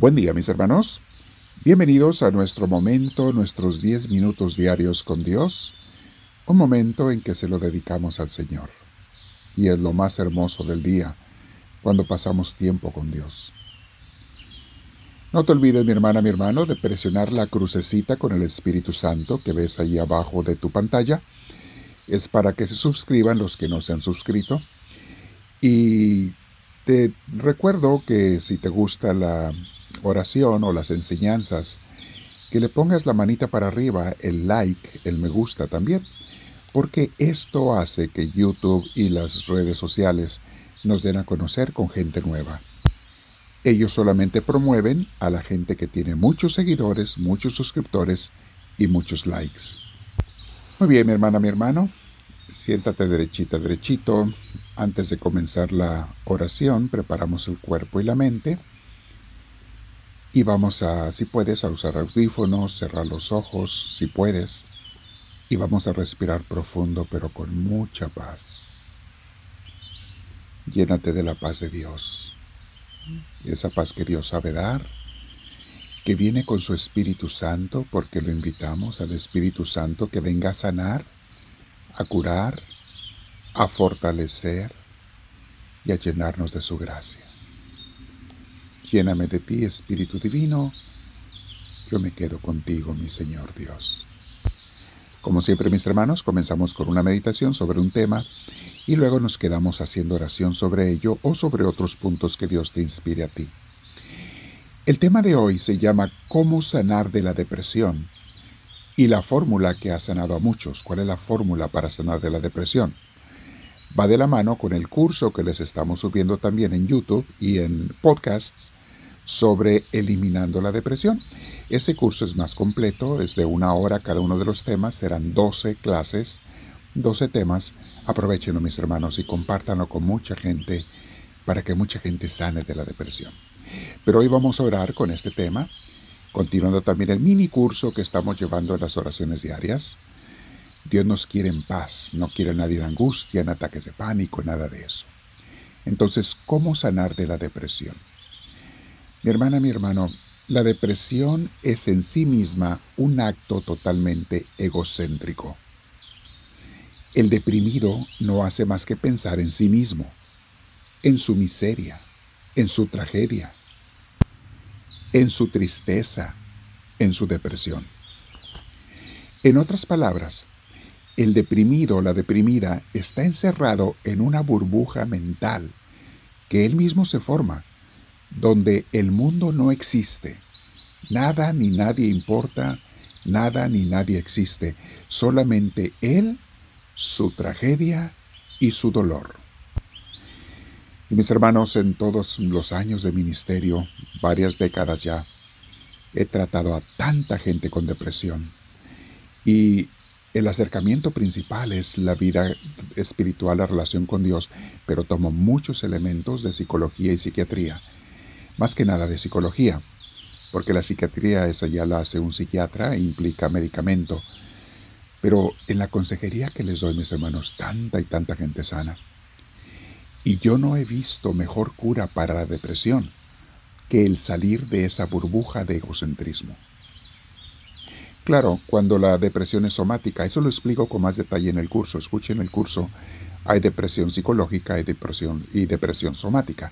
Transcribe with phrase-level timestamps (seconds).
[0.00, 1.02] Buen día mis hermanos.
[1.62, 5.74] Bienvenidos a nuestro momento, nuestros 10 minutos diarios con Dios,
[6.46, 8.70] un momento en que se lo dedicamos al Señor.
[9.58, 11.14] Y es lo más hermoso del día,
[11.82, 13.52] cuando pasamos tiempo con Dios.
[15.34, 19.42] No te olvides, mi hermana, mi hermano, de presionar la crucecita con el Espíritu Santo
[19.44, 21.20] que ves ahí abajo de tu pantalla.
[22.08, 24.62] Es para que se suscriban los que no se han suscrito.
[25.60, 26.30] Y
[26.86, 29.52] te recuerdo que si te gusta la
[30.02, 31.80] oración o las enseñanzas,
[32.50, 36.02] que le pongas la manita para arriba, el like, el me gusta también,
[36.72, 40.40] porque esto hace que YouTube y las redes sociales
[40.84, 42.60] nos den a conocer con gente nueva.
[43.62, 48.32] Ellos solamente promueven a la gente que tiene muchos seguidores, muchos suscriptores
[48.78, 49.78] y muchos likes.
[50.78, 51.90] Muy bien, mi hermana, mi hermano,
[52.48, 54.32] siéntate derechita, derechito.
[54.76, 58.58] Antes de comenzar la oración, preparamos el cuerpo y la mente.
[60.32, 64.66] Y vamos a, si puedes, a usar audífonos, cerrar los ojos, si puedes.
[65.48, 68.62] Y vamos a respirar profundo, pero con mucha paz.
[70.66, 72.34] Llénate de la paz de Dios.
[73.44, 74.86] Y esa paz que Dios sabe dar,
[76.04, 80.54] que viene con su Espíritu Santo, porque lo invitamos al Espíritu Santo que venga a
[80.54, 81.04] sanar,
[81.94, 82.62] a curar,
[83.54, 84.72] a fortalecer
[85.84, 87.29] y a llenarnos de su gracia.
[88.90, 90.72] Lléname de ti, Espíritu Divino.
[91.88, 94.04] Yo me quedo contigo, mi Señor Dios.
[95.20, 98.24] Como siempre, mis hermanos, comenzamos con una meditación sobre un tema
[98.88, 102.82] y luego nos quedamos haciendo oración sobre ello o sobre otros puntos que Dios te
[102.82, 103.48] inspire a ti.
[104.86, 108.08] El tema de hoy se llama ¿Cómo sanar de la depresión?
[108.96, 110.82] Y la fórmula que ha sanado a muchos.
[110.82, 112.92] ¿Cuál es la fórmula para sanar de la depresión?
[113.98, 117.58] Va de la mano con el curso que les estamos subiendo también en YouTube y
[117.58, 118.72] en podcasts
[119.30, 121.22] sobre eliminando la depresión.
[121.68, 125.34] Ese curso es más completo, es de una hora cada uno de los temas, serán
[125.34, 126.40] 12 clases,
[126.94, 127.74] 12 temas.
[128.06, 130.84] Aprovechenlo mis hermanos y compártanlo con mucha gente
[131.44, 133.32] para que mucha gente sane de la depresión.
[134.04, 135.68] Pero hoy vamos a orar con este tema,
[136.32, 139.98] continuando también el mini curso que estamos llevando en las oraciones diarias.
[140.90, 144.66] Dios nos quiere en paz, no quiere nadie en angustia, en ataques de pánico, nada
[144.66, 145.06] de eso.
[145.84, 147.94] Entonces, ¿cómo sanar de la depresión?
[149.22, 150.10] Mi hermana, mi hermano,
[150.48, 155.58] la depresión es en sí misma un acto totalmente egocéntrico.
[157.12, 160.10] El deprimido no hace más que pensar en sí mismo,
[161.02, 162.00] en su miseria,
[162.56, 163.52] en su tragedia,
[165.12, 166.34] en su tristeza,
[166.98, 167.86] en su depresión.
[169.42, 170.46] En otras palabras,
[171.18, 175.68] el deprimido o la deprimida está encerrado en una burbuja mental
[176.48, 177.64] que él mismo se forma
[178.30, 180.38] donde el mundo no existe.
[181.08, 182.78] Nada ni nadie importa,
[183.24, 184.76] nada ni nadie existe,
[185.08, 186.38] solamente Él,
[186.94, 188.12] su tragedia
[188.58, 189.34] y su dolor.
[191.08, 193.88] Y mis hermanos, en todos los años de ministerio,
[194.22, 195.26] varias décadas ya,
[196.14, 198.50] he tratado a tanta gente con depresión.
[199.44, 199.88] Y
[200.34, 202.54] el acercamiento principal es la vida
[202.94, 204.50] espiritual, la relación con Dios,
[204.86, 207.82] pero tomo muchos elementos de psicología y psiquiatría
[208.60, 209.80] más que nada de psicología,
[210.52, 214.22] porque la psiquiatría esa ya la hace un psiquiatra e implica medicamento.
[215.22, 218.98] Pero en la consejería que les doy, mis hermanos, tanta y tanta gente sana.
[220.24, 223.10] Y yo no he visto mejor cura para la depresión
[223.88, 226.54] que el salir de esa burbuja de egocentrismo.
[228.24, 231.96] Claro, cuando la depresión es somática, eso lo explico con más detalle en el curso.
[231.96, 232.90] Escuchen el curso.
[233.46, 236.70] Hay depresión psicológica hay depresión y depresión somática.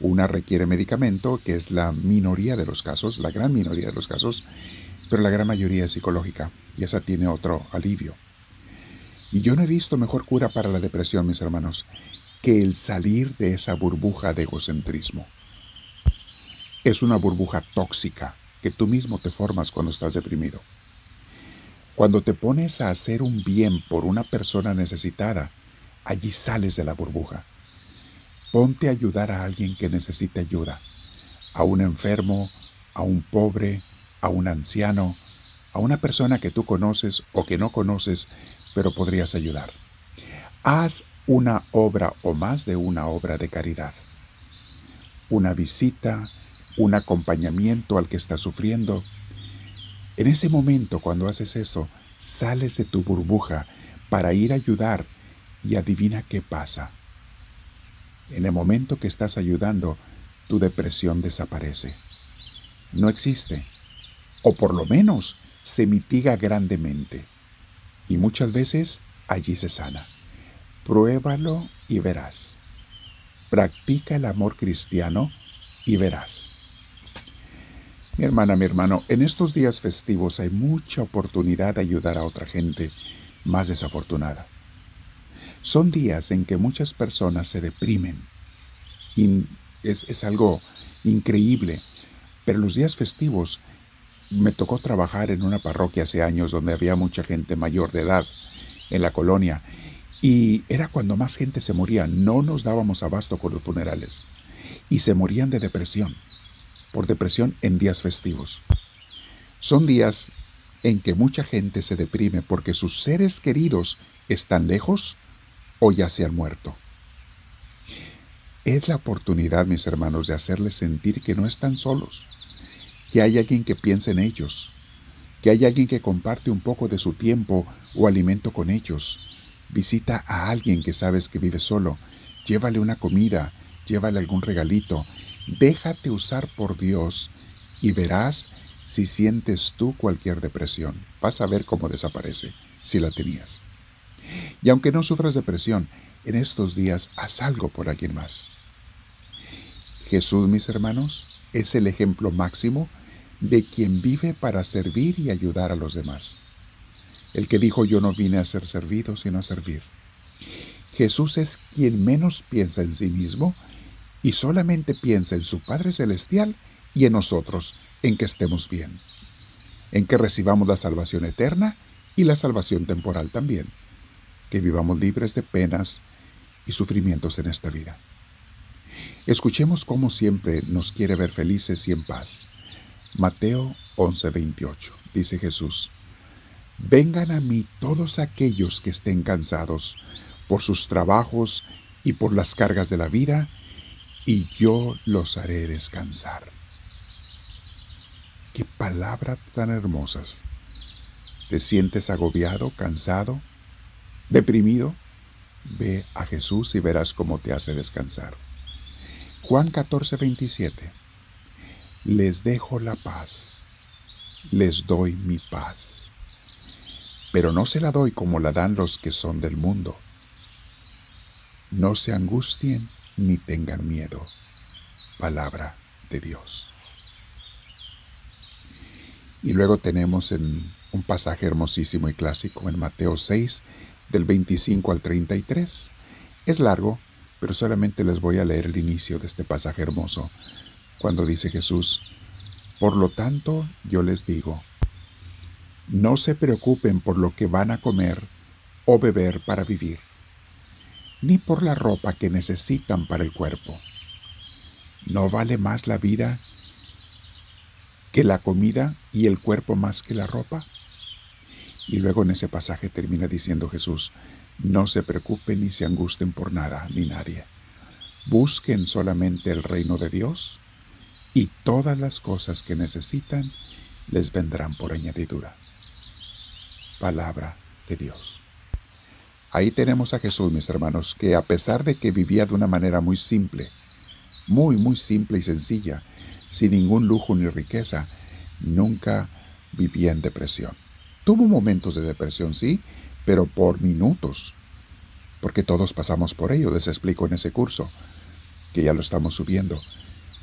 [0.00, 4.08] Una requiere medicamento, que es la minoría de los casos, la gran minoría de los
[4.08, 4.44] casos,
[5.08, 8.14] pero la gran mayoría es psicológica y esa tiene otro alivio.
[9.32, 11.86] Y yo no he visto mejor cura para la depresión, mis hermanos,
[12.42, 15.26] que el salir de esa burbuja de egocentrismo.
[16.84, 20.60] Es una burbuja tóxica que tú mismo te formas cuando estás deprimido.
[21.94, 25.50] Cuando te pones a hacer un bien por una persona necesitada,
[26.04, 27.44] allí sales de la burbuja
[28.56, 30.80] Ponte a ayudar a alguien que necesite ayuda,
[31.52, 32.50] a un enfermo,
[32.94, 33.82] a un pobre,
[34.22, 35.14] a un anciano,
[35.74, 38.28] a una persona que tú conoces o que no conoces,
[38.74, 39.70] pero podrías ayudar.
[40.62, 43.92] Haz una obra o más de una obra de caridad.
[45.28, 46.26] Una visita,
[46.78, 49.04] un acompañamiento al que está sufriendo.
[50.16, 53.66] En ese momento, cuando haces eso, sales de tu burbuja
[54.08, 55.04] para ir a ayudar
[55.62, 56.90] y adivina qué pasa
[58.30, 59.96] en el momento que estás ayudando,
[60.48, 61.94] tu depresión desaparece.
[62.92, 63.66] no existe,
[64.42, 67.24] o por lo menos se mitiga grandemente,
[68.08, 70.06] y muchas veces allí se sana.
[70.84, 72.56] Pruébalo y verás.
[73.50, 75.32] Practica el amor cristiano
[75.84, 76.52] y verás.
[78.16, 82.46] Mi hermana, mi hermano, en estos días festivos hay mucha oportunidad de ayudar a otra
[82.46, 82.90] gente
[83.44, 84.46] más desafortunada.
[85.66, 88.16] Son días en que muchas personas se deprimen.
[89.16, 89.46] Y
[89.82, 90.60] es, es algo
[91.02, 91.82] increíble.
[92.44, 93.58] Pero los días festivos
[94.30, 98.24] me tocó trabajar en una parroquia hace años donde había mucha gente mayor de edad
[98.90, 99.60] en la colonia.
[100.22, 102.06] Y era cuando más gente se moría.
[102.06, 104.26] No nos dábamos abasto con los funerales.
[104.88, 106.14] Y se morían de depresión
[106.92, 108.60] por depresión en días festivos.
[109.58, 110.30] Son días
[110.84, 113.98] en que mucha gente se deprime porque sus seres queridos
[114.28, 115.16] están lejos
[115.78, 116.74] o ya se han muerto.
[118.64, 122.26] Es la oportunidad, mis hermanos, de hacerles sentir que no están solos,
[123.12, 124.70] que hay alguien que piensa en ellos,
[125.42, 129.20] que hay alguien que comparte un poco de su tiempo o alimento con ellos.
[129.68, 131.98] Visita a alguien que sabes que vive solo,
[132.46, 133.52] llévale una comida,
[133.86, 135.06] llévale algún regalito,
[135.46, 137.30] Déjate usar por Dios
[137.80, 138.48] y verás
[138.84, 141.00] si sientes tú cualquier depresión.
[141.20, 142.52] Vas a ver cómo desaparece
[142.82, 143.60] si la tenías.
[144.62, 145.88] Y aunque no sufras depresión,
[146.24, 148.48] en estos días haz algo por alguien más.
[150.08, 152.88] Jesús, mis hermanos, es el ejemplo máximo
[153.40, 156.40] de quien vive para servir y ayudar a los demás.
[157.34, 159.82] El que dijo yo no vine a ser servido, sino a servir.
[160.96, 163.54] Jesús es quien menos piensa en sí mismo
[164.22, 166.56] y solamente piensa en su Padre Celestial
[166.94, 168.98] y en nosotros, en que estemos bien,
[169.92, 171.76] en que recibamos la salvación eterna
[172.16, 173.66] y la salvación temporal también,
[174.50, 176.02] que vivamos libres de penas
[176.66, 177.96] y sufrimientos en esta vida.
[179.26, 182.46] Escuchemos cómo siempre nos quiere ver felices y en paz.
[183.18, 185.90] Mateo 11:28 dice Jesús,
[186.78, 189.96] Vengan a mí todos aquellos que estén cansados
[190.46, 191.64] por sus trabajos
[192.04, 193.48] y por las cargas de la vida,
[194.26, 196.44] y yo los haré descansar.
[198.52, 200.42] Qué palabras tan hermosas.
[201.48, 203.40] ¿Te sientes agobiado, cansado,
[204.28, 204.94] deprimido?
[205.78, 208.34] Ve a Jesús y verás cómo te hace descansar.
[209.42, 210.90] Juan 14, 27.
[212.04, 213.58] Les dejo la paz,
[214.50, 216.10] les doy mi paz,
[217.32, 219.96] pero no se la doy como la dan los que son del mundo.
[221.70, 224.24] No se angustien ni tengan miedo.
[225.18, 225.76] Palabra
[226.10, 226.68] de Dios.
[229.42, 233.62] Y luego tenemos en un pasaje hermosísimo y clásico en Mateo 6,
[234.08, 235.90] del 25 al 33.
[236.46, 236.98] Es largo,
[237.40, 240.30] pero solamente les voy a leer el inicio de este pasaje hermoso,
[240.98, 242.02] cuando dice Jesús,
[242.78, 244.62] Por lo tanto yo les digo,
[245.88, 248.22] no se preocupen por lo que van a comer
[248.84, 249.98] o beber para vivir
[251.22, 253.78] ni por la ropa que necesitan para el cuerpo.
[255.06, 256.38] ¿No vale más la vida
[258.12, 260.64] que la comida y el cuerpo más que la ropa?
[261.88, 264.12] Y luego en ese pasaje termina diciendo Jesús,
[264.58, 267.44] no se preocupen ni se angusten por nada ni nadie.
[268.26, 270.58] Busquen solamente el reino de Dios
[271.34, 273.52] y todas las cosas que necesitan
[274.08, 275.54] les vendrán por añadidura.
[276.98, 277.56] Palabra
[277.88, 278.40] de Dios.
[279.52, 283.00] Ahí tenemos a Jesús, mis hermanos, que a pesar de que vivía de una manera
[283.00, 283.68] muy simple,
[284.46, 286.02] muy, muy simple y sencilla,
[286.50, 288.06] sin ningún lujo ni riqueza,
[288.60, 289.28] nunca
[289.72, 290.72] vivía en depresión.
[291.26, 292.78] Tuvo momentos de depresión, sí,
[293.24, 294.54] pero por minutos,
[295.40, 297.90] porque todos pasamos por ello, les explico en ese curso,
[298.72, 299.82] que ya lo estamos subiendo.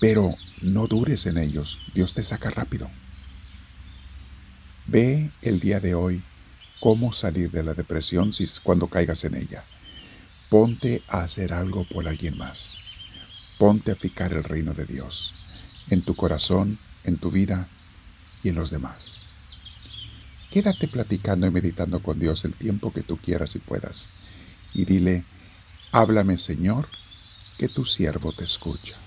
[0.01, 0.27] Pero
[0.61, 2.89] no dures en ellos, Dios te saca rápido.
[4.85, 6.21] Ve el día de hoy
[6.81, 9.63] cómo salir de la depresión si, cuando caigas en ella.
[10.49, 12.77] Ponte a hacer algo por alguien más.
[13.57, 15.33] Ponte a picar el reino de Dios
[15.89, 17.69] en tu corazón, en tu vida
[18.43, 19.32] y en los demás.
[20.53, 24.09] Quédate platicando y meditando con Dios el tiempo que tú quieras y puedas.
[24.75, 25.23] Y dile,
[25.91, 26.85] háblame Señor,
[27.57, 29.02] que tu siervo te escucha.